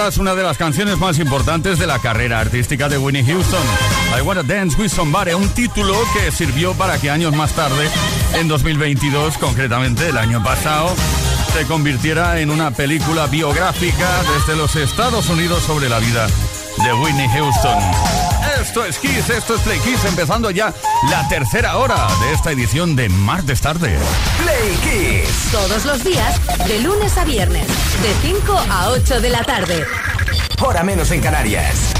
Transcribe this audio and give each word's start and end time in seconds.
Dudas, 0.00 0.18
una 0.18 0.34
de 0.34 0.42
las 0.42 0.56
canciones 0.56 0.98
más 0.98 1.18
importantes 1.18 1.78
de 1.78 1.86
la 1.86 1.98
carrera 1.98 2.40
artística 2.40 2.88
de 2.88 2.96
Winnie 2.96 3.24
Houston. 3.24 3.62
I 4.16 4.22
Wanna 4.22 4.42
Dance 4.42 4.80
with 4.80 4.88
Somebody, 4.88 5.32
un 5.32 5.48
título 5.50 5.94
que 6.14 6.30
sirvió 6.32 6.72
para 6.74 6.98
que 6.98 7.10
años 7.10 7.34
más 7.34 7.52
tarde, 7.52 7.88
en 8.34 8.48
2022, 8.48 9.36
concretamente 9.36 10.08
el 10.08 10.16
año 10.16 10.42
pasado, 10.42 10.94
se 11.52 11.66
convirtiera 11.66 12.40
en 12.40 12.50
una 12.50 12.70
película 12.70 13.26
biográfica 13.26 14.22
desde 14.36 14.56
los 14.56 14.74
Estados 14.76 15.28
Unidos 15.28 15.62
sobre 15.64 15.88
la 15.88 15.98
vida 15.98 16.26
de 16.26 16.92
Whitney 16.94 17.28
Houston. 17.28 18.19
Esto 18.60 18.84
es 18.84 18.98
Kiss, 18.98 19.30
esto 19.30 19.54
es 19.54 19.62
Play 19.62 19.78
Kiss, 19.78 20.04
empezando 20.04 20.50
ya 20.50 20.74
la 21.10 21.26
tercera 21.28 21.78
hora 21.78 22.06
de 22.20 22.34
esta 22.34 22.52
edición 22.52 22.94
de 22.94 23.08
Martes 23.08 23.62
Tarde. 23.62 23.98
Play 24.42 24.76
Kiss. 24.82 25.50
Todos 25.50 25.86
los 25.86 26.04
días, 26.04 26.38
de 26.68 26.78
lunes 26.80 27.16
a 27.16 27.24
viernes, 27.24 27.66
de 27.66 28.28
5 28.28 28.64
a 28.70 28.90
8 28.90 29.20
de 29.22 29.30
la 29.30 29.42
tarde. 29.44 29.86
Hora 30.60 30.82
menos 30.82 31.10
en 31.10 31.22
Canarias. 31.22 31.94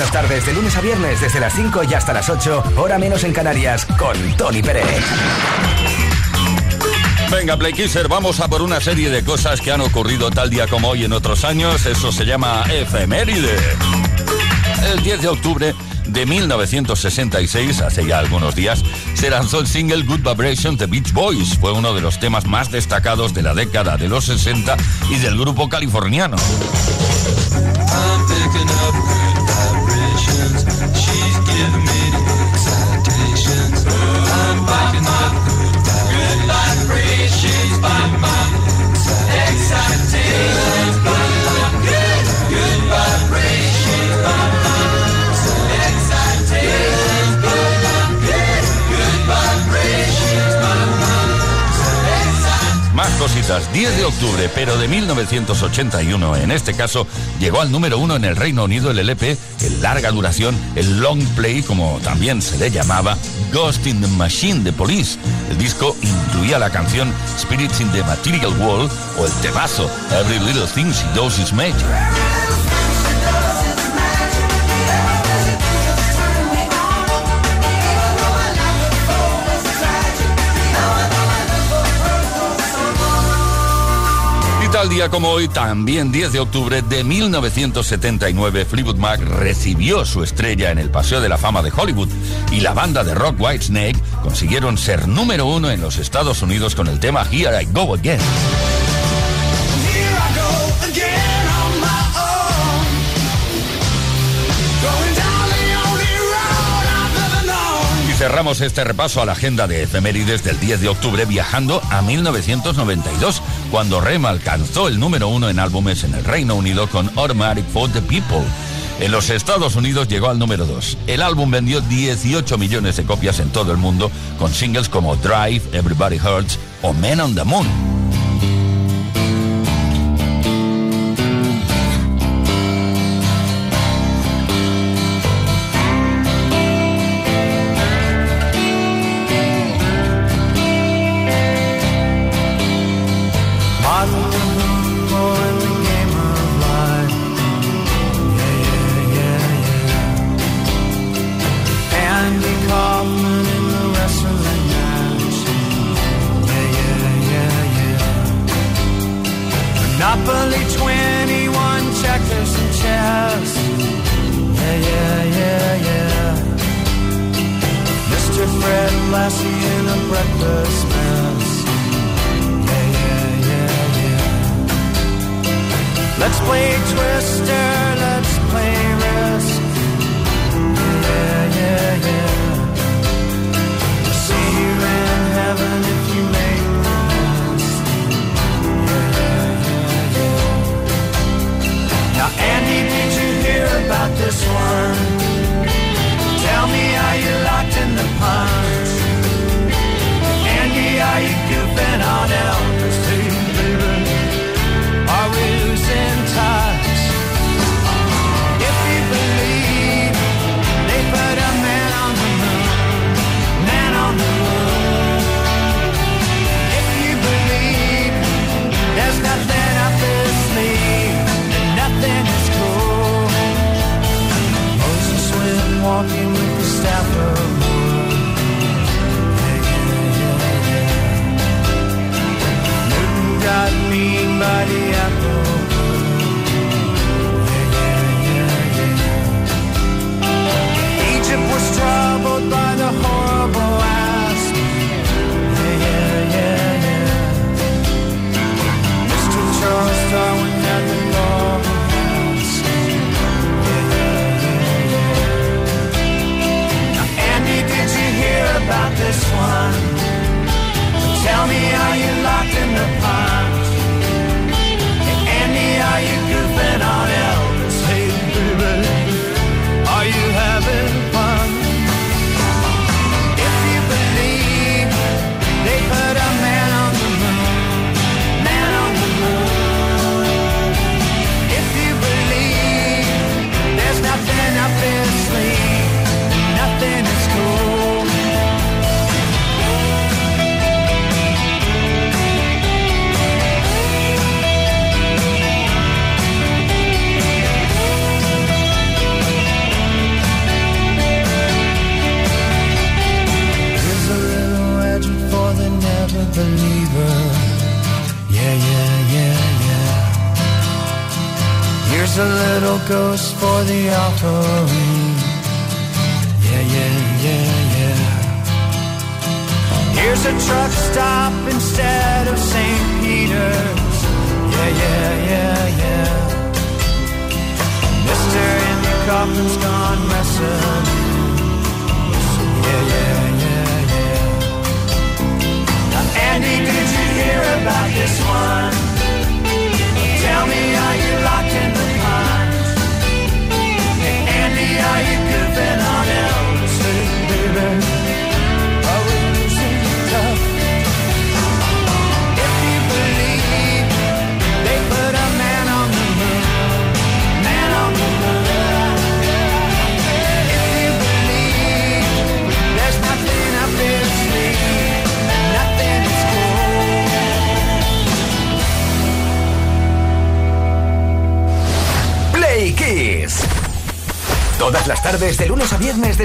Las 0.00 0.12
tardes, 0.12 0.46
de 0.46 0.54
lunes 0.54 0.74
a 0.76 0.80
viernes, 0.80 1.20
desde 1.20 1.40
las 1.40 1.52
5 1.52 1.82
y 1.84 1.92
hasta 1.92 2.14
las 2.14 2.30
8, 2.30 2.72
hora 2.78 2.98
menos 2.98 3.22
en 3.22 3.34
Canarias, 3.34 3.84
con 3.98 4.16
Tony 4.34 4.62
Pérez. 4.62 5.04
Venga, 7.30 7.58
Play 7.58 7.74
Kisser, 7.74 8.08
vamos 8.08 8.40
a 8.40 8.48
por 8.48 8.62
una 8.62 8.80
serie 8.80 9.10
de 9.10 9.22
cosas 9.22 9.60
que 9.60 9.70
han 9.70 9.82
ocurrido 9.82 10.30
tal 10.30 10.48
día 10.48 10.66
como 10.68 10.88
hoy 10.88 11.04
en 11.04 11.12
otros 11.12 11.44
años. 11.44 11.84
Eso 11.84 12.12
se 12.12 12.24
llama 12.24 12.64
efeméride. 12.72 13.54
El 14.94 15.02
10 15.02 15.20
de 15.20 15.28
octubre 15.28 15.74
de 16.06 16.26
1966, 16.26 17.82
hace 17.82 18.06
ya 18.06 18.20
algunos 18.20 18.54
días, 18.54 18.82
se 19.12 19.28
lanzó 19.28 19.60
el 19.60 19.66
single 19.66 20.04
Good 20.04 20.20
Vibration 20.20 20.78
de 20.78 20.86
Beach 20.86 21.12
Boys. 21.12 21.58
Fue 21.58 21.72
uno 21.72 21.92
de 21.92 22.00
los 22.00 22.18
temas 22.18 22.46
más 22.46 22.70
destacados 22.70 23.34
de 23.34 23.42
la 23.42 23.52
década 23.52 23.98
de 23.98 24.08
los 24.08 24.24
60 24.24 24.78
y 25.10 25.16
del 25.16 25.38
grupo 25.38 25.68
californiano. 25.68 26.36
Cositas. 53.20 53.70
10 53.74 53.96
de 53.98 54.04
octubre, 54.06 54.50
pero 54.54 54.78
de 54.78 54.88
1981, 54.88 56.36
en 56.36 56.50
este 56.50 56.72
caso, 56.72 57.06
llegó 57.38 57.60
al 57.60 57.70
número 57.70 57.98
uno 57.98 58.16
en 58.16 58.24
el 58.24 58.34
Reino 58.34 58.64
Unido 58.64 58.90
el 58.90 58.98
LP, 58.98 59.36
el 59.60 59.82
larga 59.82 60.10
duración, 60.10 60.56
el 60.74 61.00
long 61.00 61.22
play, 61.36 61.62
como 61.62 62.00
también 62.02 62.40
se 62.40 62.56
le 62.56 62.70
llamaba, 62.70 63.18
Ghost 63.52 63.86
in 63.86 64.00
the 64.00 64.08
Machine 64.08 64.64
de 64.64 64.72
Police. 64.72 65.18
El 65.50 65.58
disco 65.58 65.96
incluía 66.00 66.58
la 66.58 66.70
canción 66.70 67.12
Spirits 67.36 67.80
in 67.80 67.90
the 67.90 68.02
Material 68.04 68.52
World 68.60 68.90
o 69.18 69.26
el 69.26 69.32
temazo 69.42 69.90
Every 70.12 70.38
Little 70.38 70.66
Thing 70.66 70.90
She 70.92 71.04
Does 71.14 71.38
Is 71.38 71.52
Magic. 71.52 72.29
Tal 84.72 84.88
día 84.88 85.08
como 85.08 85.30
hoy, 85.30 85.48
también 85.48 86.12
10 86.12 86.32
de 86.32 86.40
octubre 86.40 86.82
de 86.82 87.02
1979, 87.02 88.64
Fleetwood 88.64 88.96
Mac 88.96 89.20
recibió 89.20 90.04
su 90.04 90.22
estrella 90.22 90.70
en 90.70 90.78
el 90.78 90.90
Paseo 90.90 91.20
de 91.20 91.28
la 91.28 91.38
Fama 91.38 91.62
de 91.62 91.72
Hollywood 91.76 92.08
y 92.52 92.60
la 92.60 92.72
banda 92.72 93.02
de 93.02 93.14
rock 93.14 93.40
Whitesnake 93.40 93.98
consiguieron 94.22 94.78
ser 94.78 95.08
número 95.08 95.46
uno 95.46 95.70
en 95.70 95.80
los 95.80 95.98
Estados 95.98 96.42
Unidos 96.42 96.74
con 96.74 96.86
el 96.86 97.00
tema 97.00 97.26
Here 97.30 97.62
I 97.62 97.66
Go 97.72 97.94
Again. 97.94 98.20
Cerramos 108.20 108.60
este 108.60 108.84
repaso 108.84 109.22
a 109.22 109.24
la 109.24 109.32
agenda 109.32 109.66
de 109.66 109.82
efemérides 109.82 110.44
del 110.44 110.60
10 110.60 110.82
de 110.82 110.88
octubre 110.90 111.24
viajando 111.24 111.80
a 111.88 112.02
1992, 112.02 113.40
cuando 113.70 113.98
Rem 114.02 114.26
alcanzó 114.26 114.88
el 114.88 115.00
número 115.00 115.28
uno 115.28 115.48
en 115.48 115.58
álbumes 115.58 116.04
en 116.04 116.12
el 116.12 116.22
Reino 116.22 116.54
Unido 116.54 116.86
con 116.86 117.10
Automatic 117.16 117.64
for 117.68 117.90
the 117.90 118.02
People. 118.02 118.44
En 119.00 119.10
los 119.10 119.30
Estados 119.30 119.74
Unidos 119.74 120.06
llegó 120.06 120.28
al 120.28 120.38
número 120.38 120.66
2. 120.66 120.98
El 121.06 121.22
álbum 121.22 121.50
vendió 121.50 121.80
18 121.80 122.58
millones 122.58 122.98
de 122.98 123.04
copias 123.04 123.40
en 123.40 123.48
todo 123.48 123.72
el 123.72 123.78
mundo, 123.78 124.10
con 124.38 124.52
singles 124.52 124.90
como 124.90 125.16
Drive, 125.16 125.62
Everybody 125.72 126.18
Hurts 126.18 126.58
o 126.82 126.92
Men 126.92 127.22
on 127.22 127.34
the 127.34 127.44
Moon. 127.44 127.99
For 313.40 313.64
the 313.64 313.88
offering. 313.88 314.89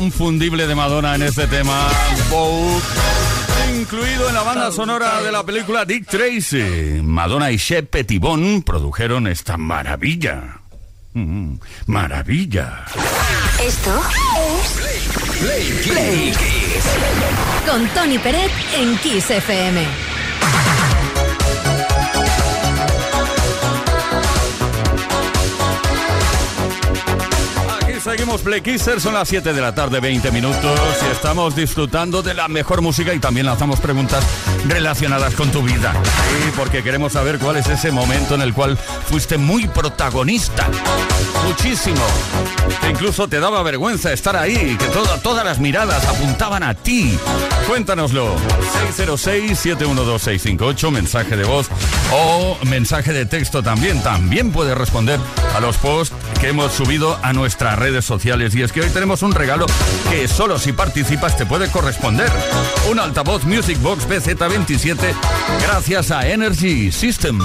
Inconfundible 0.00 0.66
de 0.66 0.74
Madonna 0.74 1.14
en 1.14 1.22
este 1.22 1.46
tema, 1.46 1.86
Vogue, 2.30 2.80
incluido 3.78 4.28
en 4.28 4.34
la 4.34 4.42
banda 4.42 4.72
sonora 4.72 5.20
de 5.20 5.30
la 5.30 5.44
película 5.44 5.84
Dick 5.84 6.06
Tracy. 6.06 7.02
Madonna 7.02 7.50
y 7.50 7.58
Shep 7.58 7.90
Petibon 7.90 8.62
produjeron 8.62 9.26
esta 9.26 9.58
maravilla. 9.58 10.60
Mm, 11.12 11.56
maravilla. 11.86 12.86
Esto 13.62 14.02
es 14.38 15.38
Play, 15.38 15.82
Play, 15.84 16.32
Con 17.68 17.86
Tony 17.88 18.18
Peret 18.18 18.50
en 18.78 18.96
Kiss 19.00 19.30
FM. 19.30 19.86
Somos 28.30 28.42
Play 28.42 28.78
son 28.78 29.14
las 29.14 29.28
7 29.28 29.52
de 29.52 29.60
la 29.60 29.74
tarde, 29.74 29.98
20 29.98 30.30
minutos 30.30 30.80
y 31.02 31.10
estamos 31.10 31.56
disfrutando 31.56 32.22
de 32.22 32.32
la 32.32 32.46
mejor 32.46 32.80
música 32.80 33.12
y 33.12 33.18
también 33.18 33.44
lanzamos 33.44 33.80
preguntas 33.80 34.24
relacionadas 34.68 35.34
con 35.34 35.50
tu 35.50 35.62
vida. 35.62 35.92
Sí, 36.04 36.52
porque 36.56 36.84
queremos 36.84 37.14
saber 37.14 37.40
cuál 37.40 37.56
es 37.56 37.66
ese 37.66 37.90
momento 37.90 38.36
en 38.36 38.42
el 38.42 38.54
cual 38.54 38.76
fuiste 38.76 39.36
muy 39.36 39.66
protagonista. 39.66 40.68
Muchísimo. 41.46 42.00
Que 42.80 42.90
incluso 42.90 43.28
te 43.28 43.40
daba 43.40 43.62
vergüenza 43.62 44.12
estar 44.12 44.36
ahí, 44.36 44.76
que 44.78 44.86
todas 45.22 45.44
las 45.44 45.58
miradas 45.58 46.06
apuntaban 46.06 46.62
a 46.62 46.74
ti. 46.74 47.18
Cuéntanoslo. 47.66 48.36
606-712-658, 48.96 50.90
mensaje 50.90 51.36
de 51.36 51.44
voz 51.44 51.68
o 52.12 52.58
mensaje 52.64 53.12
de 53.12 53.26
texto 53.26 53.62
también. 53.62 54.02
También 54.02 54.50
puedes 54.52 54.76
responder 54.76 55.20
a 55.54 55.60
los 55.60 55.76
posts 55.76 56.14
que 56.40 56.48
hemos 56.48 56.72
subido 56.72 57.18
a 57.22 57.32
nuestras 57.32 57.78
redes 57.78 58.04
sociales. 58.04 58.54
Y 58.54 58.62
es 58.62 58.72
que 58.72 58.80
hoy 58.80 58.90
tenemos 58.90 59.22
un 59.22 59.32
regalo 59.32 59.66
que 60.08 60.26
solo 60.28 60.58
si 60.58 60.72
participas 60.72 61.36
te 61.36 61.46
puede 61.46 61.70
corresponder. 61.70 62.30
Un 62.90 62.98
altavoz 62.98 63.44
Music 63.44 63.80
Box 63.80 64.08
BZ27 64.08 65.14
gracias 65.62 66.10
a 66.10 66.26
Energy 66.28 66.90
System. 66.90 67.40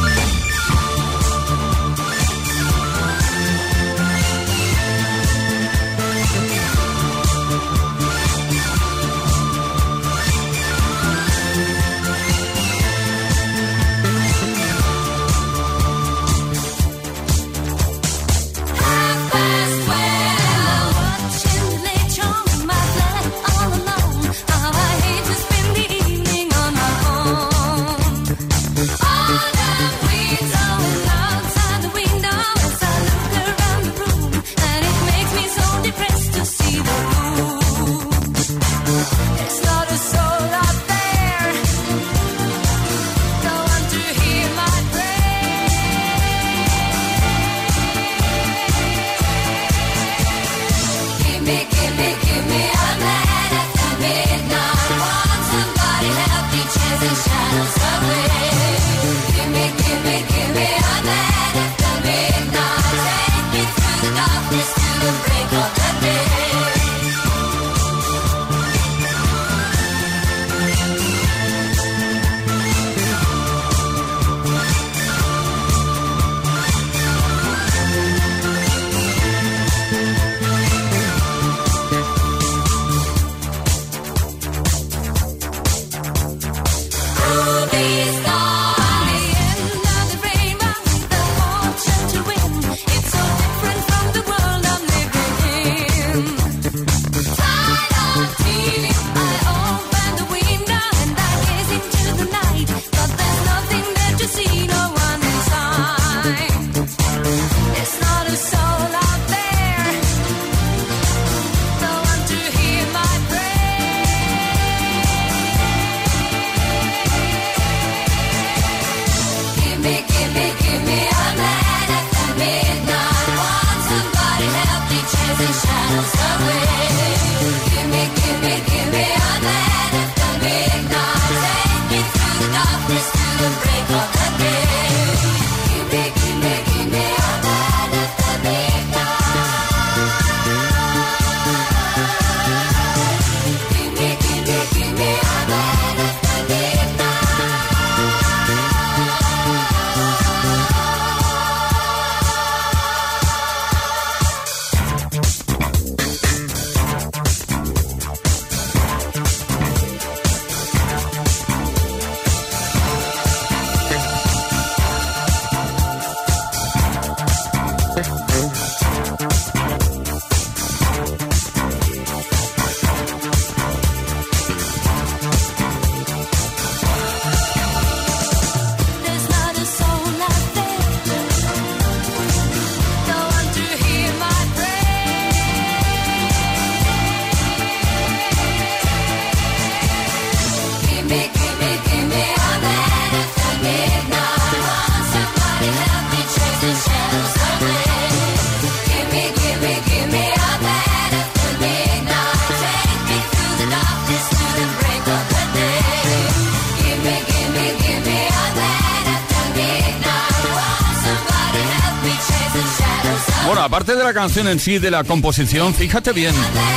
En 214.38 214.60
sí, 214.60 214.80
de 214.80 214.92
la 214.92 215.06
composición, 215.06 215.74
fíjate 215.74 216.12
bien 216.12 216.36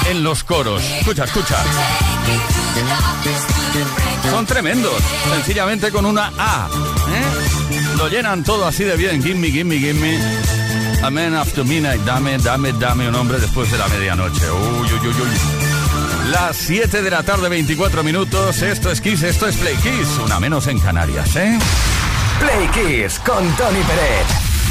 en 0.08 0.22
los 0.22 0.44
coros. 0.44 0.80
Escucha, 1.00 1.24
escucha. 1.24 1.56
Son 4.30 4.46
tremendos, 4.46 4.94
sencillamente 5.34 5.90
con 5.90 6.06
una 6.06 6.30
A. 6.38 6.68
¿eh? 6.68 7.96
Lo 7.96 8.08
llenan 8.08 8.44
todo 8.44 8.64
así 8.64 8.84
de 8.84 8.96
bien. 8.96 9.20
Gimme, 9.20 9.50
gimme, 9.50 9.76
gimme. 9.78 10.20
A 11.02 11.10
man 11.10 11.34
after 11.34 11.64
midnight. 11.64 12.00
Dame, 12.02 12.38
dame, 12.38 12.72
dame 12.74 13.08
un 13.08 13.14
hombre 13.16 13.40
después 13.40 13.70
de 13.72 13.78
la 13.78 13.88
medianoche. 13.88 14.48
Uy, 14.50 14.92
uy, 14.92 15.08
uy, 15.08 15.14
uy. 15.14 16.30
Las 16.30 16.56
7 16.56 17.02
de 17.02 17.10
la 17.10 17.24
tarde, 17.24 17.48
24 17.48 18.04
minutos. 18.04 18.62
Esto 18.62 18.92
es 18.92 19.00
Kiss, 19.00 19.22
esto 19.24 19.48
es 19.48 19.56
Play 19.56 19.74
Kiss. 19.76 20.18
Una 20.24 20.38
menos 20.38 20.68
en 20.68 20.78
Canarias, 20.78 21.34
¿eh? 21.34 21.58
Play 22.38 22.68
Kiss 22.68 23.18
con 23.18 23.44
Tony 23.56 23.82
Pérez. 23.82 24.37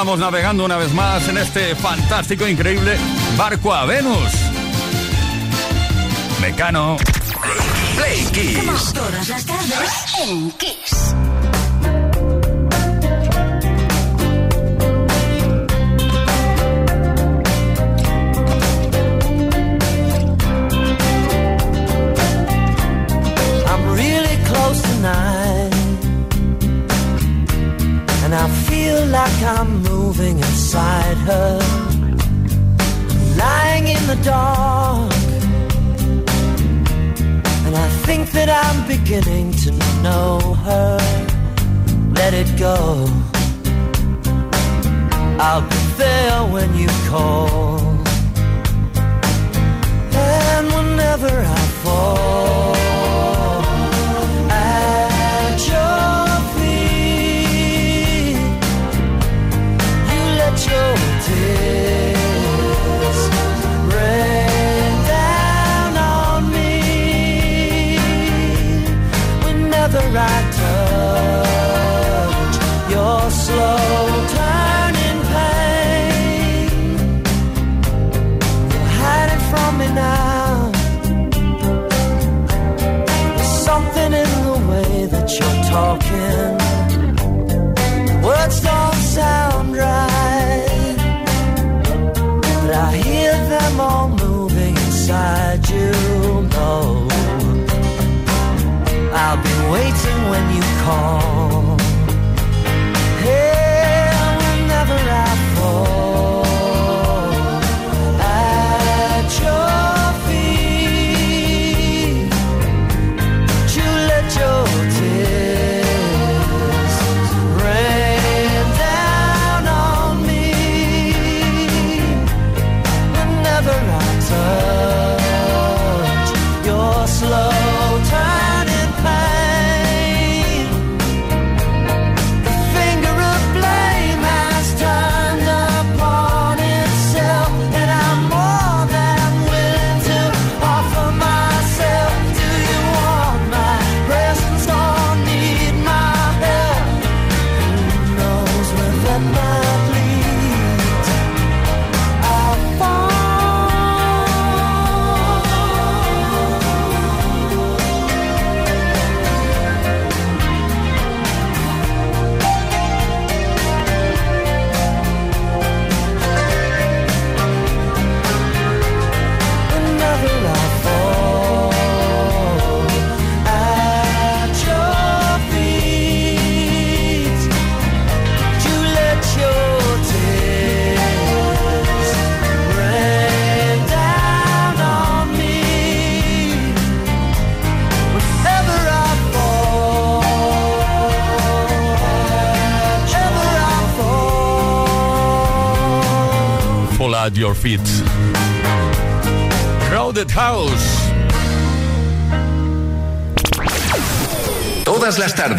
estamos 0.00 0.18
navegando 0.18 0.64
una 0.64 0.78
vez 0.78 0.94
más 0.94 1.28
en 1.28 1.36
este 1.36 1.74
fantástico, 1.76 2.48
increíble 2.48 2.96
barco 3.36 3.74
a 3.74 3.84
Venus. 3.84 4.32
Mecano. 6.40 6.96
Play 7.96 8.24
Kiss. 8.32 8.58
Como 8.60 8.78
todas 8.94 9.28
las 9.28 9.44
tardes 9.44 9.90
en 10.26 10.50
Kiss. 10.52 11.14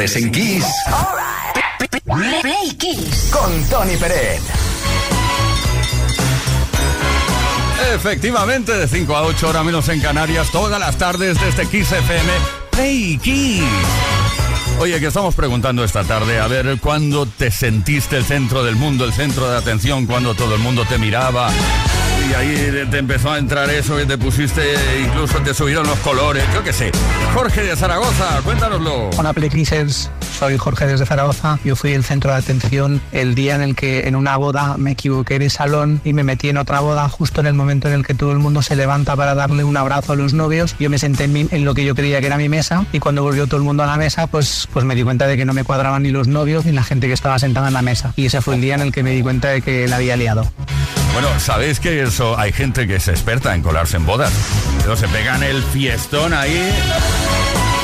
Tardes 0.02 0.16
en 0.16 0.32
Kiss. 0.32 0.66
Play 2.42 2.74
Kiss. 2.80 3.30
Con 3.32 3.64
Tony 3.66 3.96
Peret. 3.98 4.42
Efectivamente, 7.94 8.72
de 8.72 8.88
5 8.88 9.16
a 9.16 9.22
8 9.24 9.50
horas 9.50 9.64
menos 9.64 9.88
en 9.90 10.02
Canarias, 10.02 10.50
todas 10.52 10.80
las 10.80 10.98
tardes 10.98 11.40
desde 11.40 11.68
Kiss 11.68 11.92
FM. 11.92 12.32
Play 12.72 13.20
Kiss. 13.20 13.64
Oye, 14.80 15.00
que 15.00 15.06
estamos 15.06 15.36
preguntando 15.36 15.84
esta 15.84 16.04
tarde, 16.04 16.40
a 16.40 16.48
ver, 16.48 16.80
¿cuándo 16.80 17.28
te 17.28 17.52
sentiste 17.52 18.18
el 18.18 18.26
centro 18.26 18.64
del 18.64 18.78
mundo, 18.78 19.06
el 19.06 19.14
centro 19.14 19.52
de 19.52 19.58
atención, 19.58 20.08
cuando 20.08 20.34
todo 20.34 20.56
el 20.56 20.62
mundo 20.62 20.84
te 20.90 20.98
miraba? 20.98 21.52
Y 22.32 22.34
ahí 22.34 22.88
te 22.90 22.98
empezó 22.98 23.30
a 23.32 23.38
entrar 23.38 23.70
eso 23.70 24.00
y 24.00 24.06
te 24.06 24.18
pusiste, 24.18 24.62
incluso 25.06 25.40
te 25.40 25.54
subieron 25.54 25.86
los 25.86 26.00
colores, 26.00 26.46
yo 26.54 26.64
qué 26.64 26.72
sé. 26.72 26.90
Jorge 27.34 27.62
de 27.62 27.76
Zaragoza, 27.76 28.40
cuéntanoslo. 28.46 29.10
Hola, 29.18 29.34
Playkissers. 29.34 30.10
Soy 30.40 30.58
Jorge 30.58 30.88
desde 30.88 31.06
Zaragoza. 31.06 31.60
Yo 31.66 31.76
fui 31.76 31.92
el 31.92 32.06
centro 32.06 32.32
de 32.32 32.38
atención 32.38 33.02
el 33.12 33.36
día 33.36 33.56
en 33.56 33.62
el 33.62 33.76
que 33.76 34.08
en 34.08 34.16
una 34.16 34.38
boda 34.38 34.78
me 34.78 34.92
equivoqué 34.92 35.40
de 35.40 35.50
salón 35.50 36.00
y 36.06 36.14
me 36.14 36.24
metí 36.24 36.48
en 36.48 36.58
otra 36.58 36.80
boda 36.80 37.10
justo 37.10 37.42
en 37.42 37.48
el 37.48 37.54
momento 37.54 37.90
en 37.90 37.96
el 37.96 38.06
que 38.06 38.14
todo 38.14 38.32
el 38.32 38.40
mundo 38.40 38.62
se 38.62 38.78
levanta 38.78 39.18
para 39.18 39.36
darle 39.36 39.66
un 39.66 39.76
abrazo 39.76 40.14
a 40.14 40.16
los 40.16 40.34
novios. 40.34 40.78
Yo 40.80 40.90
me 40.90 41.00
senté 41.00 41.26
en, 41.26 41.50
en 41.52 41.66
lo 41.66 41.76
que 41.76 41.84
yo 41.84 41.96
creía 41.96 42.22
que 42.22 42.28
era 42.28 42.38
mi 42.38 42.48
mesa 42.48 42.86
y 42.94 43.00
cuando 43.00 43.24
volvió 43.24 43.46
todo 43.46 43.58
el 43.58 43.64
mundo 43.64 43.84
a 43.84 43.88
la 43.88 43.98
mesa, 43.98 44.28
pues, 44.28 44.70
pues 44.72 44.86
me 44.86 44.96
di 44.96 45.04
cuenta 45.04 45.28
de 45.28 45.36
que 45.36 45.44
no 45.44 45.52
me 45.52 45.66
cuadraban 45.66 46.04
ni 46.04 46.12
los 46.12 46.30
novios 46.30 46.66
ni 46.66 46.72
la 46.72 46.84
gente 46.84 47.08
que 47.08 47.14
estaba 47.14 47.38
sentada 47.40 47.68
en 47.68 47.74
la 47.74 47.82
mesa. 47.82 48.14
Y 48.16 48.28
ese 48.28 48.40
fue 48.40 48.56
el 48.56 48.62
día 48.62 48.76
en 48.76 48.82
el 48.82 48.94
que 48.94 49.04
me 49.04 49.12
di 49.12 49.22
cuenta 49.22 49.50
de 49.50 49.62
que 49.62 49.86
la 49.90 49.98
había 49.98 50.16
liado. 50.16 50.50
Bueno, 51.14 51.28
sabéis 51.40 51.80
que 51.80 52.04
eso 52.04 52.38
hay 52.38 52.54
gente 52.54 52.88
que 52.88 52.96
es 52.96 53.08
experta 53.08 53.54
en 53.54 53.62
colarse 53.62 53.98
en 53.98 54.06
bodas. 54.06 54.32
Pero 54.82 54.96
se 54.96 55.08
pegan 55.10 55.44
el 55.44 55.62
fiestón 55.64 56.34
ahí. 56.34 56.72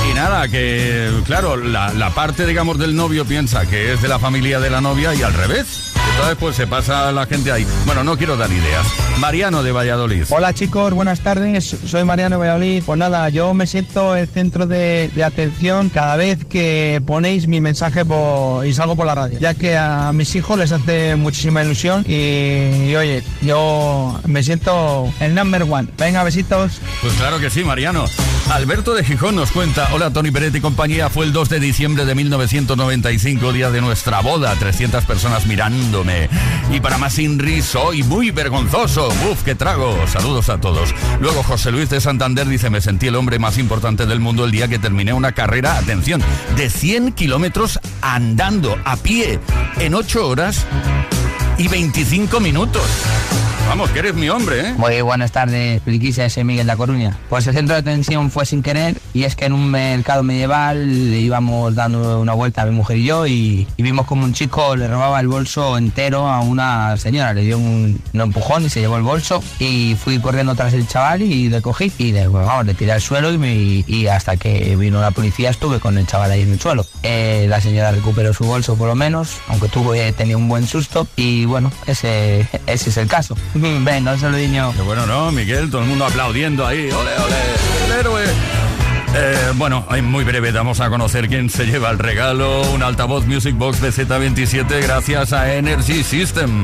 Y 0.10 0.14
nada, 0.14 0.48
que 0.48 1.12
claro, 1.26 1.58
la, 1.58 1.92
la 1.94 2.12
parte, 2.12 2.46
digamos, 2.46 2.78
del 2.78 2.96
novio 2.96 3.26
piensa 3.26 3.66
que 3.66 3.94
es 3.94 4.02
de 4.02 4.08
la 4.08 4.20
familia 4.20 4.60
de 4.60 4.70
la 4.70 4.80
novia 4.82 5.14
y 5.14 5.24
al 5.24 5.34
revés. 5.34 5.97
Entonces, 6.18 6.38
pues 6.40 6.56
se 6.56 6.66
pasa 6.66 7.12
la 7.12 7.28
gente 7.28 7.52
ahí. 7.52 7.66
Bueno, 7.86 8.04
no 8.04 8.18
quiero 8.18 8.36
dar 8.38 8.52
ideas. 8.52 8.86
Mariano 9.20 9.62
de 9.62 9.72
Valladolid. 9.72 10.24
Hola 10.30 10.52
chicos, 10.52 10.92
buenas 10.94 11.20
tardes. 11.20 11.76
Soy 11.86 12.04
Mariano 12.06 12.40
Valladolid. 12.40 12.82
Pues 12.86 12.98
nada, 12.98 13.30
yo 13.30 13.54
me 13.54 13.68
siento 13.68 14.16
el 14.16 14.28
centro 14.28 14.66
de, 14.66 15.12
de 15.14 15.24
atención 15.24 15.90
cada 15.90 16.16
vez 16.16 16.44
que 16.46 17.02
ponéis 17.06 17.48
mi 17.48 17.62
mensaje 17.62 18.04
por- 18.04 18.66
y 18.66 18.74
salgo 18.74 18.96
por 18.96 19.06
la 19.06 19.14
radio, 19.14 19.38
ya 19.40 19.54
que 19.54 19.78
a 19.78 20.12
mis 20.12 20.36
hijos 20.36 20.58
les 20.58 20.72
hace 20.72 21.16
muchísima 21.16 21.64
ilusión 21.64 22.04
y, 22.08 22.90
y, 22.90 22.96
oye, 22.96 23.24
yo 23.42 24.20
me 24.26 24.42
siento 24.42 25.12
el 25.20 25.36
number 25.36 25.64
one. 25.70 25.88
Venga, 26.00 26.24
besitos. 26.24 26.82
Pues 27.02 27.14
claro 27.14 27.40
que 27.40 27.52
sí, 27.52 27.64
Mariano. 27.64 28.06
Alberto 28.52 28.94
de 28.96 29.04
Gijón 29.04 29.36
nos 29.36 29.52
cuenta, 29.52 29.90
hola 29.92 30.10
Tony 30.12 30.32
Peretti 30.32 30.60
y 30.60 30.62
compañía, 30.62 31.10
fue 31.10 31.26
el 31.26 31.34
2 31.34 31.50
de 31.50 31.60
diciembre 31.60 32.06
de 32.06 32.16
1995, 32.16 33.52
día 33.54 33.70
de 33.72 33.82
nuestra 33.82 34.22
boda, 34.22 34.56
300 34.56 35.04
personas 35.04 35.46
Y 36.72 36.80
para 36.80 36.98
más 36.98 37.18
Inri, 37.20 37.62
soy 37.62 38.04
muy 38.04 38.32
vergonzoso. 38.32 39.10
Uf, 39.30 39.44
qué 39.44 39.56
trago. 39.56 39.96
Saludos 40.08 40.50
a 40.50 40.60
todos. 40.60 40.94
Luego 41.20 41.44
José 41.44 41.72
Luis 41.72 41.90
de 41.90 42.02
Santander 42.02 42.48
dice, 42.48 42.70
me 42.70 42.82
sentí 42.82 43.08
el 43.08 43.16
hombre 43.16 43.40
más 43.40 43.58
importante 43.58 44.06
del 44.06 44.20
mundo 44.20 44.46
el 44.46 44.52
día 44.52 44.68
que 44.68 44.80
terminé 44.80 45.14
una 45.14 45.32
carrera, 45.32 45.78
atención, 45.78 46.22
de 46.56 46.70
100 46.70 47.14
kilómetros 47.14 47.80
andando 48.02 48.78
a 48.86 48.98
pie 48.98 49.40
en 49.80 49.94
8 49.94 50.28
horas 50.28 50.66
y 51.58 51.68
25 51.68 52.40
minutos. 52.40 52.84
Vamos, 53.68 53.90
que 53.90 54.00
eres 54.00 54.14
mi 54.16 54.30
hombre, 54.30 54.70
¿eh? 54.70 54.74
Muy 54.78 55.02
buenas 55.02 55.34
tardes, 55.34 55.82
Friquisa, 55.84 56.30
soy 56.30 56.46
Miguel 56.46 56.66
de 56.66 56.72
La 56.72 56.78
Coruña. 56.78 57.18
Pues 57.28 57.46
el 57.48 57.54
centro 57.54 57.74
de 57.76 57.82
atención 57.82 58.32
fue 58.32 58.46
sin 58.46 58.64
querer 58.64 58.98
y 59.14 59.24
es 59.26 59.36
que 59.36 59.44
en 59.44 59.52
un 59.52 59.70
mercado 59.70 60.24
medieval 60.24 61.12
le 61.12 61.20
íbamos 61.20 61.76
dando 61.76 62.22
una 62.22 62.32
vuelta 62.32 62.62
a 62.62 62.66
mi 62.66 62.72
mujer 62.72 62.96
y 62.96 63.04
yo 63.04 63.28
y, 63.28 63.68
y 63.76 63.84
vimos 63.84 64.06
como 64.06 64.24
un 64.24 64.32
chico 64.34 64.78
le 64.78 64.88
robaba 64.88 65.20
el 65.20 65.28
bolso 65.28 65.78
entero 65.78 66.30
a 66.30 66.40
una 66.40 66.96
señora, 66.96 67.34
le 67.34 67.42
dio 67.42 67.58
un, 67.58 68.00
un 68.14 68.22
empujón 68.22 68.64
y 68.64 68.70
se 68.70 68.80
llevó 68.80 68.96
el 68.96 69.04
bolso 69.04 69.44
y 69.60 69.98
fui 70.02 70.18
corriendo 70.20 70.56
tras 70.56 70.72
el 70.74 70.88
chaval 70.88 71.22
y 71.24 71.50
le 71.50 71.62
cogí 71.62 71.92
y 71.98 72.14
le, 72.14 72.30
pues, 72.30 72.46
vamos, 72.46 72.66
le 72.68 72.74
tiré 72.74 72.94
al 72.94 73.02
suelo 73.02 73.34
y, 73.34 73.38
me- 73.38 73.84
y 73.86 74.08
hasta 74.08 74.38
que 74.38 74.78
vino 74.78 75.02
la 75.02 75.12
policía 75.12 75.50
estuve 75.50 75.82
con 75.82 75.98
el 75.98 76.08
chaval 76.08 76.32
ahí 76.32 76.44
en 76.44 76.54
el 76.54 76.60
suelo. 76.62 76.86
Eh, 77.04 77.48
la 77.50 77.60
señora 77.60 77.92
recuperó 77.92 78.34
su 78.34 78.46
bolso 78.46 78.78
por 78.78 78.88
lo 78.88 78.96
menos, 78.96 79.40
aunque 79.50 79.68
tuvo, 79.68 79.94
eh, 79.94 80.14
tenía 80.14 80.38
un 80.38 80.48
buen 80.48 80.66
susto 80.68 81.06
y 81.18 81.44
bueno, 81.48 81.72
ese, 81.86 82.48
ese 82.68 82.90
es 82.90 82.98
el 82.98 83.08
caso. 83.08 83.36
Venga, 83.54 84.14
un 84.14 84.20
saludinho. 84.20 84.74
Que 84.74 84.82
bueno, 84.82 85.06
¿no? 85.06 85.32
Miguel, 85.32 85.70
todo 85.70 85.82
el 85.82 85.88
mundo 85.88 86.06
aplaudiendo 86.06 86.66
ahí. 86.66 86.90
¡Ole, 86.92 87.12
ole! 87.18 87.86
¡El 87.86 88.00
héroe! 88.00 88.24
Eh, 89.16 89.52
bueno, 89.56 89.86
en 89.92 90.06
muy 90.06 90.24
breve 90.24 90.52
vamos 90.52 90.80
a 90.80 90.90
conocer 90.90 91.28
quién 91.28 91.50
se 91.50 91.66
lleva 91.66 91.90
el 91.90 91.98
regalo. 91.98 92.62
Un 92.72 92.84
altavoz 92.84 93.26
Music 93.26 93.58
Box 93.58 93.82
BZ27 93.82 94.84
gracias 94.84 95.34
a 95.34 95.54
Energy 95.56 96.04
System. 96.04 96.64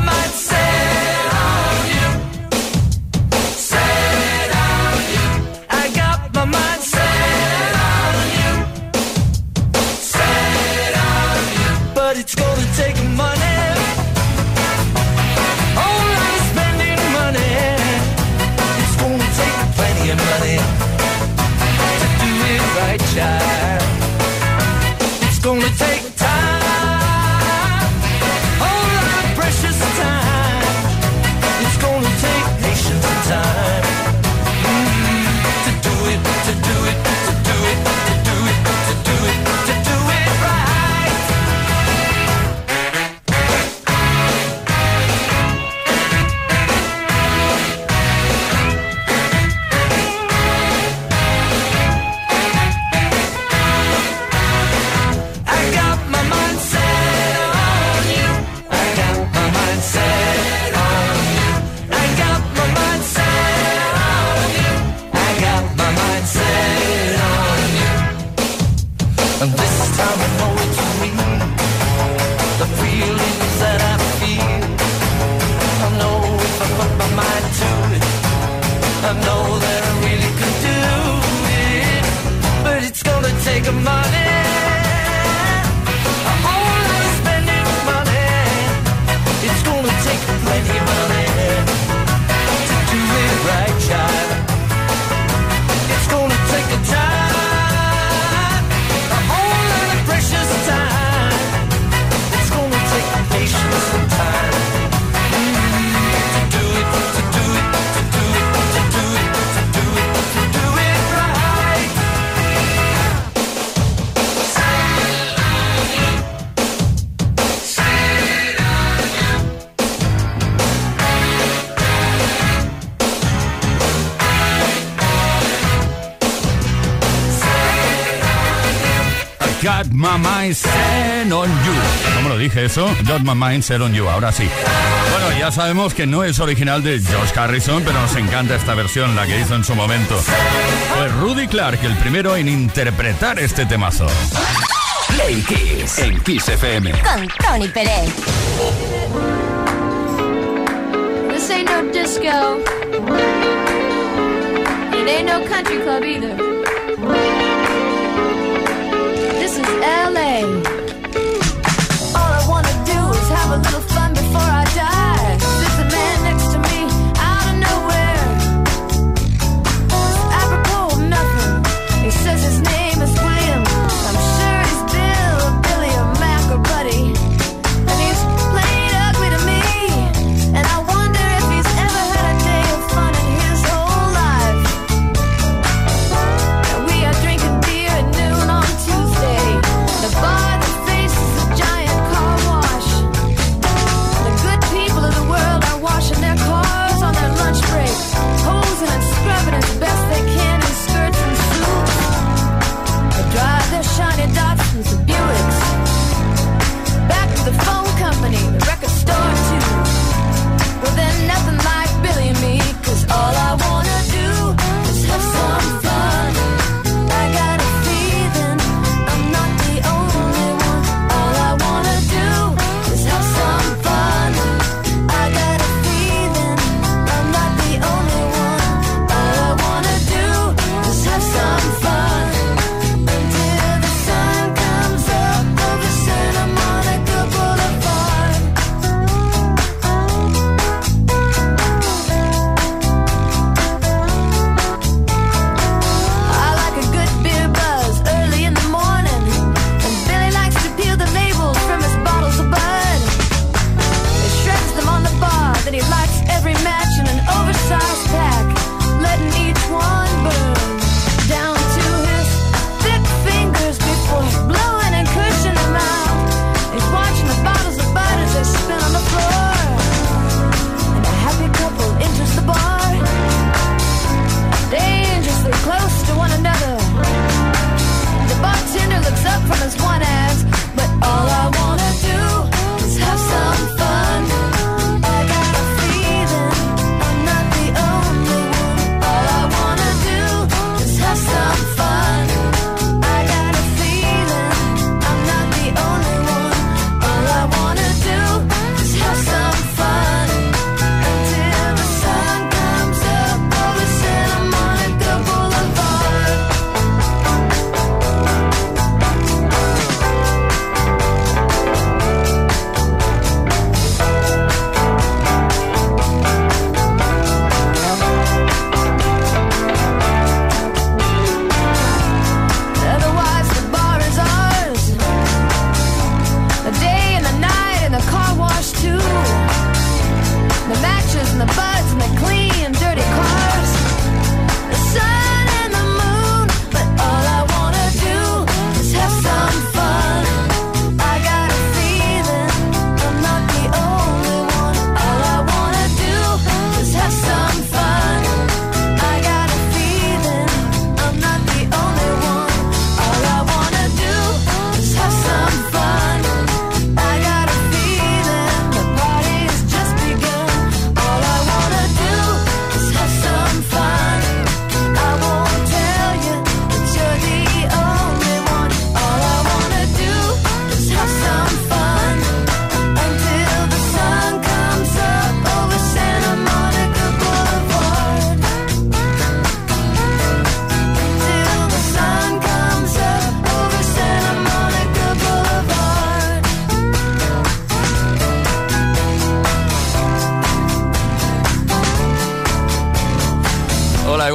make 83.61 83.69
a 83.69 83.73
money 83.73 84.30
my 130.01 130.17
mind 130.17 130.55
set 130.55 131.31
on 131.31 131.47
you. 131.47 131.73
¿Cómo 132.15 132.29
lo 132.29 132.37
dije 132.37 132.65
eso? 132.65 132.87
Got 133.05 133.21
my 133.21 133.35
mind 133.35 133.63
set 133.63 133.81
on 133.81 133.93
you, 133.93 134.09
ahora 134.09 134.31
sí. 134.31 134.49
Bueno, 135.11 135.37
ya 135.37 135.51
sabemos 135.51 135.93
que 135.93 136.07
no 136.07 136.23
es 136.23 136.39
original 136.39 136.81
de 136.81 136.99
George 136.99 137.39
Harrison, 137.39 137.83
pero 137.83 138.01
nos 138.01 138.15
encanta 138.15 138.55
esta 138.55 138.73
versión, 138.73 139.15
la 139.15 139.27
que 139.27 139.39
hizo 139.39 139.55
en 139.55 139.63
su 139.63 139.75
momento. 139.75 140.17
Fue 140.17 141.07
Rudy 141.19 141.47
Clark 141.47 141.79
el 141.83 141.95
primero 141.97 142.35
en 142.35 142.49
interpretar 142.49 143.37
este 143.37 143.67
temazo. 143.67 144.07
Play 145.09 145.41
Kiss 145.43 145.99
en 145.99 146.19
Kiss 146.21 146.49
FM. 146.49 146.91
Con 146.91 147.27
Tony 147.39 147.67
Pérez. 147.67 148.09
This 151.29 151.49
ain't 151.51 151.69
no 151.69 151.83
disco. 151.91 152.57
It 154.93 155.07
ain't 155.07 155.27
no 155.27 155.45
country 155.47 155.77
club 155.77 156.03
either. 156.03 156.50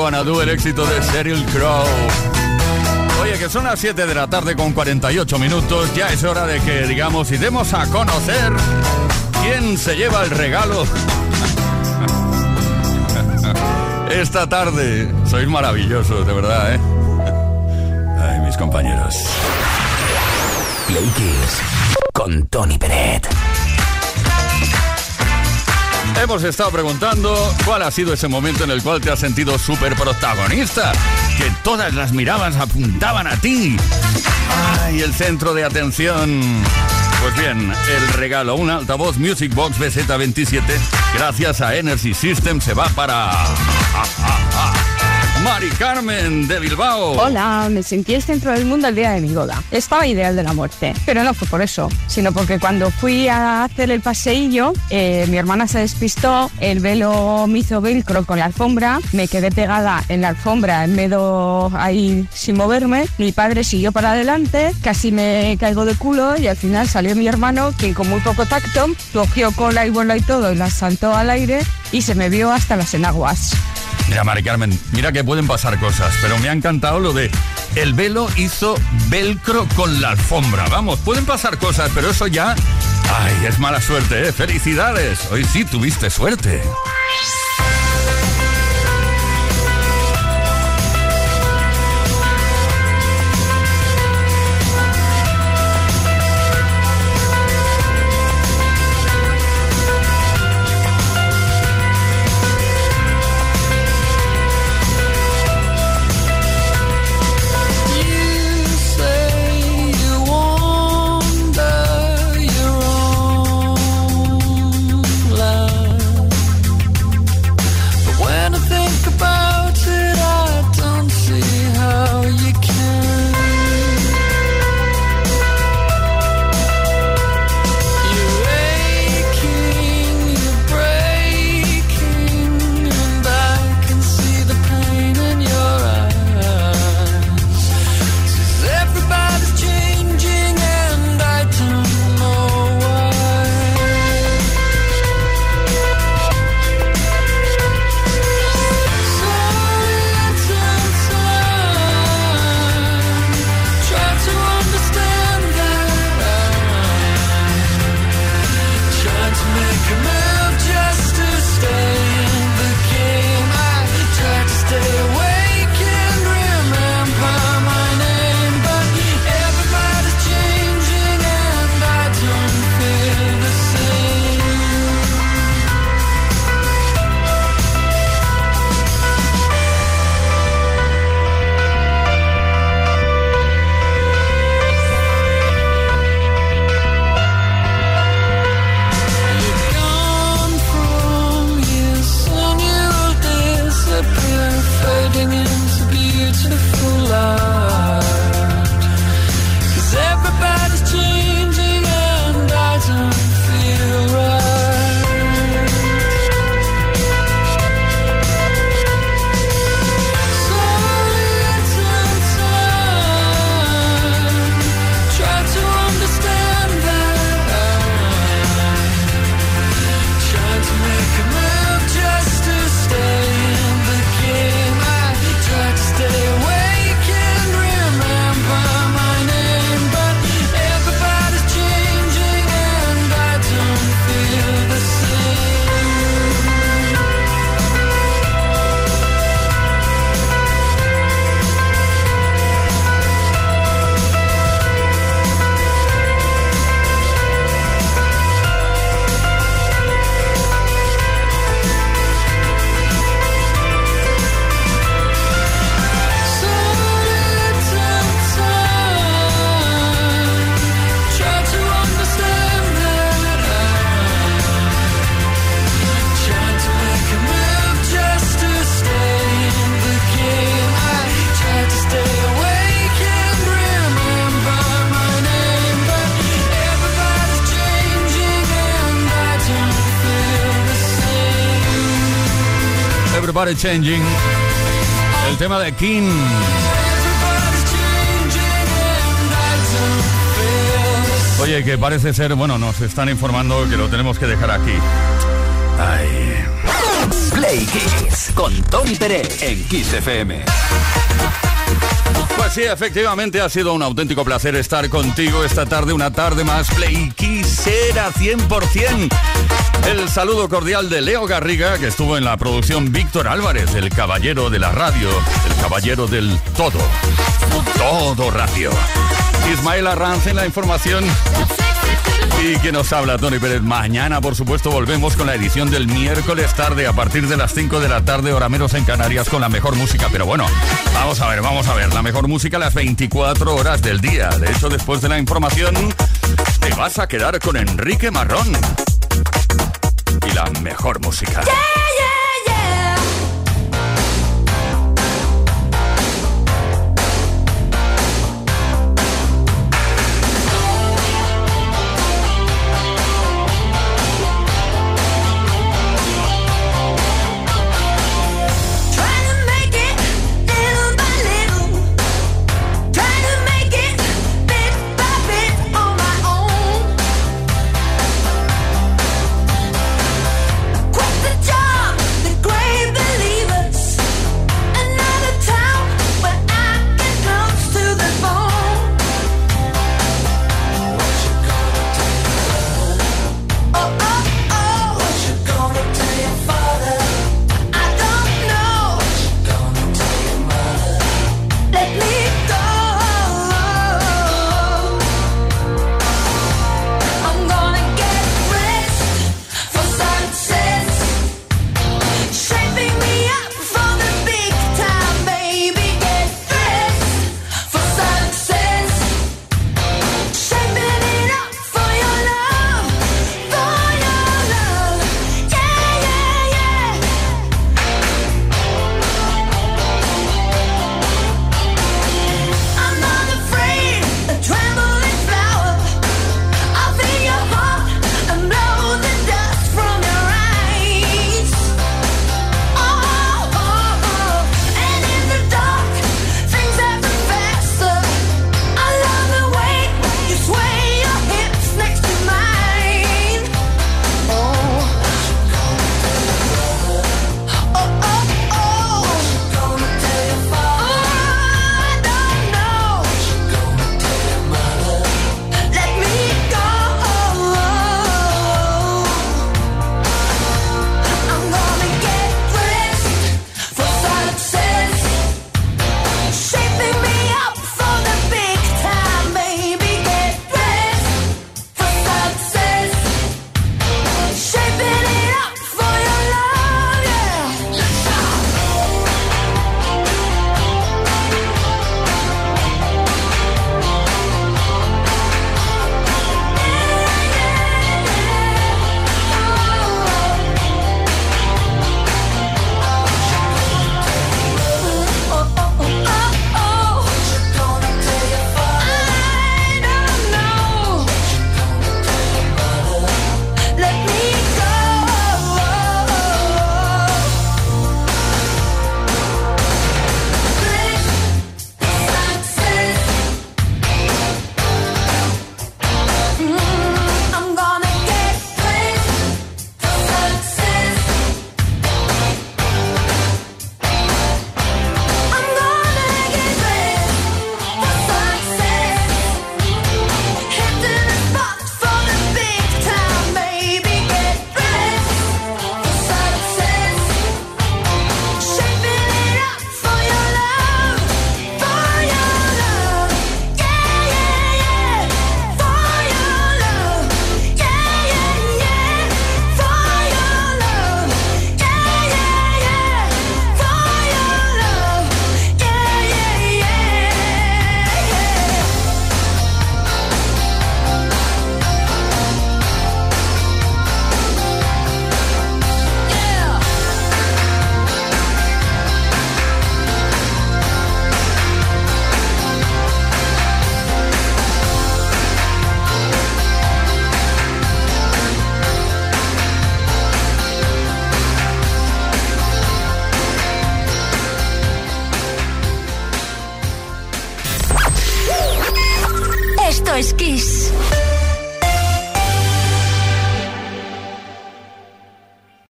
Wanna 0.06 0.22
Do, 0.22 0.40
el 0.40 0.50
éxito 0.50 0.86
de 0.86 1.00
Sheryl 1.00 1.44
Crow. 1.46 1.84
Oye, 3.22 3.36
que 3.40 3.48
son 3.48 3.64
las 3.64 3.80
7 3.80 4.06
de 4.06 4.14
la 4.14 4.28
tarde 4.28 4.54
con 4.54 4.72
48 4.72 5.36
minutos, 5.40 5.92
ya 5.96 6.06
es 6.10 6.22
hora 6.22 6.46
de 6.46 6.60
que 6.60 6.86
digamos 6.86 7.32
y 7.32 7.38
demos 7.38 7.74
a 7.74 7.88
conocer 7.88 8.52
quién 9.42 9.76
se 9.76 9.96
lleva 9.96 10.22
el 10.22 10.30
regalo. 10.30 10.84
Esta 14.12 14.48
tarde, 14.48 15.12
sois 15.28 15.48
maravillosos, 15.48 16.24
de 16.24 16.32
verdad, 16.32 16.74
¿eh? 16.76 16.80
Ay, 18.20 18.38
mis 18.46 18.56
compañeros. 18.56 19.16
Play 20.86 21.10
Kiss 21.16 21.62
con 22.12 22.46
Tony 22.46 22.78
Peret. 22.78 23.26
Hemos 26.22 26.42
estado 26.44 26.70
preguntando 26.70 27.54
cuál 27.64 27.82
ha 27.82 27.90
sido 27.90 28.12
ese 28.12 28.26
momento 28.26 28.64
en 28.64 28.70
el 28.70 28.82
cual 28.82 29.00
te 29.00 29.10
has 29.10 29.20
sentido 29.20 29.58
súper 29.58 29.94
protagonista, 29.94 30.92
que 31.36 31.50
todas 31.62 31.94
las 31.94 32.12
miradas 32.12 32.56
apuntaban 32.56 33.26
a 33.26 33.36
ti. 33.36 33.76
Ay, 34.82 35.00
el 35.00 35.12
centro 35.14 35.54
de 35.54 35.64
atención. 35.64 36.42
Pues 37.22 37.36
bien, 37.38 37.72
el 37.96 38.08
regalo, 38.14 38.56
un 38.56 38.70
altavoz 38.70 39.18
Music 39.18 39.54
Box 39.54 39.78
BZ27, 39.78 40.62
gracias 41.14 41.60
a 41.60 41.76
Energy 41.76 42.14
System, 42.14 42.60
se 42.60 42.74
va 42.74 42.88
para... 42.90 43.32
Mari 45.46 45.70
Carmen 45.78 46.48
de 46.48 46.58
Bilbao. 46.58 47.12
Hola, 47.12 47.68
me 47.70 47.84
sentí 47.84 48.14
el 48.14 48.22
centro 48.22 48.50
del 48.50 48.64
mundo 48.64 48.88
el 48.88 48.96
día 48.96 49.12
de 49.12 49.20
mi 49.20 49.32
boda. 49.32 49.62
Estaba 49.70 50.04
ideal 50.04 50.34
de 50.34 50.42
la 50.42 50.52
muerte, 50.52 50.92
pero 51.06 51.22
no 51.22 51.34
fue 51.34 51.46
por 51.46 51.62
eso, 51.62 51.88
sino 52.08 52.32
porque 52.32 52.58
cuando 52.58 52.90
fui 52.90 53.28
a 53.28 53.62
hacer 53.62 53.92
el 53.92 54.00
paseillo, 54.00 54.72
eh, 54.90 55.24
mi 55.28 55.36
hermana 55.36 55.68
se 55.68 55.78
despistó, 55.78 56.50
el 56.58 56.80
velo 56.80 57.46
me 57.46 57.60
hizo 57.60 57.80
velcro 57.80 58.26
con 58.26 58.40
la 58.40 58.46
alfombra, 58.46 58.98
me 59.12 59.28
quedé 59.28 59.52
pegada 59.52 60.02
en 60.08 60.22
la 60.22 60.30
alfombra 60.30 60.82
en 60.82 60.96
medio 60.96 61.70
ahí 61.76 62.26
sin 62.34 62.56
moverme, 62.56 63.06
mi 63.16 63.30
padre 63.30 63.62
siguió 63.62 63.92
para 63.92 64.12
adelante, 64.12 64.72
casi 64.82 65.12
me 65.12 65.56
caigo 65.60 65.84
de 65.84 65.94
culo 65.94 66.36
y 66.36 66.48
al 66.48 66.56
final 66.56 66.88
salió 66.88 67.14
mi 67.14 67.28
hermano, 67.28 67.72
quien 67.78 67.94
con 67.94 68.10
muy 68.10 68.18
poco 68.18 68.46
tacto 68.46 68.88
cogió 69.12 69.52
cola 69.52 69.86
y 69.86 69.90
bola 69.90 70.16
y 70.16 70.22
todo 70.22 70.52
y 70.52 70.56
la 70.56 70.70
saltó 70.70 71.14
al 71.14 71.30
aire 71.30 71.60
y 71.92 72.02
se 72.02 72.16
me 72.16 72.30
vio 72.30 72.50
hasta 72.50 72.74
las 72.74 72.92
enaguas. 72.94 73.52
Mira, 74.08 74.24
Mari 74.24 74.42
Carmen, 74.42 74.78
mira 74.92 75.12
que 75.12 75.24
pueden 75.24 75.46
pasar 75.46 75.78
cosas, 75.80 76.14
pero 76.22 76.38
me 76.38 76.48
ha 76.48 76.52
encantado 76.52 77.00
lo 77.00 77.12
de 77.12 77.30
el 77.74 77.92
velo 77.92 78.28
hizo 78.36 78.76
velcro 79.08 79.66
con 79.76 80.00
la 80.00 80.10
alfombra. 80.10 80.66
Vamos, 80.68 80.98
pueden 81.00 81.26
pasar 81.26 81.58
cosas, 81.58 81.90
pero 81.94 82.10
eso 82.10 82.26
ya... 82.26 82.54
Ay, 83.14 83.46
es 83.46 83.58
mala 83.58 83.80
suerte, 83.80 84.28
¿eh? 84.28 84.32
Felicidades. 84.32 85.30
Hoy 85.30 85.44
sí 85.44 85.64
tuviste 85.64 86.10
suerte. 86.10 86.62
the 196.48 196.75
Everybody 283.36 283.54
Changing. 283.60 284.02
El 285.28 285.36
tema 285.36 285.58
de 285.58 285.70
King. 285.72 286.08
Oye, 291.42 291.62
que 291.62 291.76
parece 291.76 292.14
ser, 292.14 292.34
bueno, 292.34 292.56
nos 292.56 292.80
están 292.80 293.10
informando 293.10 293.68
que 293.68 293.76
lo 293.76 293.90
tenemos 293.90 294.18
que 294.18 294.26
dejar 294.26 294.52
aquí. 294.52 294.72
Ay. 295.78 296.46
Play 297.34 297.66
Kiss 297.66 298.32
con 298.34 298.54
Tony 298.70 298.94
Pérez 298.94 299.42
en 299.42 299.62
Kiss 299.68 299.92
FM. 299.92 300.42
Pues 302.36 302.52
sí, 302.52 302.62
efectivamente 302.62 303.40
ha 303.40 303.48
sido 303.48 303.74
un 303.74 303.82
auténtico 303.82 304.24
placer 304.24 304.54
estar 304.54 304.88
contigo 304.88 305.42
esta 305.44 305.66
tarde, 305.66 305.92
una 305.92 306.12
tarde 306.12 306.44
más 306.44 306.72
Play 306.74 307.10
Kissera 307.16 308.12
100%. 308.12 309.08
El 309.88 310.08
saludo 310.08 310.48
cordial 310.48 310.88
de 310.88 311.00
Leo 311.00 311.26
Garriga, 311.26 311.78
que 311.78 311.88
estuvo 311.88 312.16
en 312.16 312.24
la 312.24 312.36
producción 312.36 312.92
Víctor 312.92 313.28
Álvarez, 313.28 313.74
el 313.74 313.90
caballero 313.90 314.50
de 314.50 314.58
la 314.58 314.72
radio, 314.72 315.10
el 315.48 315.62
caballero 315.62 316.06
del 316.06 316.38
todo, 316.56 316.78
todo 317.76 318.30
radio. 318.30 318.70
Ismael 319.52 319.86
Arranz 319.86 320.26
en 320.26 320.36
la 320.36 320.46
información. 320.46 321.04
Y 322.48 322.58
que 322.60 322.70
nos 322.70 322.92
habla 322.92 323.18
Tony 323.18 323.40
Pérez. 323.40 323.62
Mañana, 323.62 324.20
por 324.20 324.36
supuesto, 324.36 324.70
volvemos 324.70 325.16
con 325.16 325.26
la 325.26 325.34
edición 325.34 325.68
del 325.68 325.88
miércoles 325.88 326.54
tarde 326.54 326.86
a 326.86 326.92
partir 326.92 327.26
de 327.26 327.36
las 327.36 327.52
5 327.52 327.80
de 327.80 327.88
la 327.88 328.04
tarde, 328.04 328.32
hora 328.32 328.48
menos 328.48 328.72
en 328.74 328.84
Canarias, 328.84 329.28
con 329.28 329.40
la 329.40 329.48
mejor 329.48 329.74
música. 329.74 330.06
Pero 330.12 330.26
bueno, 330.26 330.46
vamos 330.94 331.20
a 331.20 331.28
ver, 331.28 331.42
vamos 331.42 331.66
a 331.66 331.74
ver. 331.74 331.92
La 331.92 332.02
mejor 332.02 332.28
música 332.28 332.56
las 332.60 332.72
24 332.72 333.52
horas 333.52 333.82
del 333.82 334.00
día. 334.00 334.28
De 334.28 334.52
hecho, 334.52 334.68
después 334.68 335.00
de 335.00 335.08
la 335.08 335.18
información, 335.18 335.74
te 336.60 336.72
vas 336.74 337.00
a 337.00 337.08
quedar 337.08 337.40
con 337.40 337.56
Enrique 337.56 338.12
Marrón. 338.12 338.56
Y 340.24 340.32
la 340.32 340.44
mejor 340.62 341.00
música. 341.00 341.40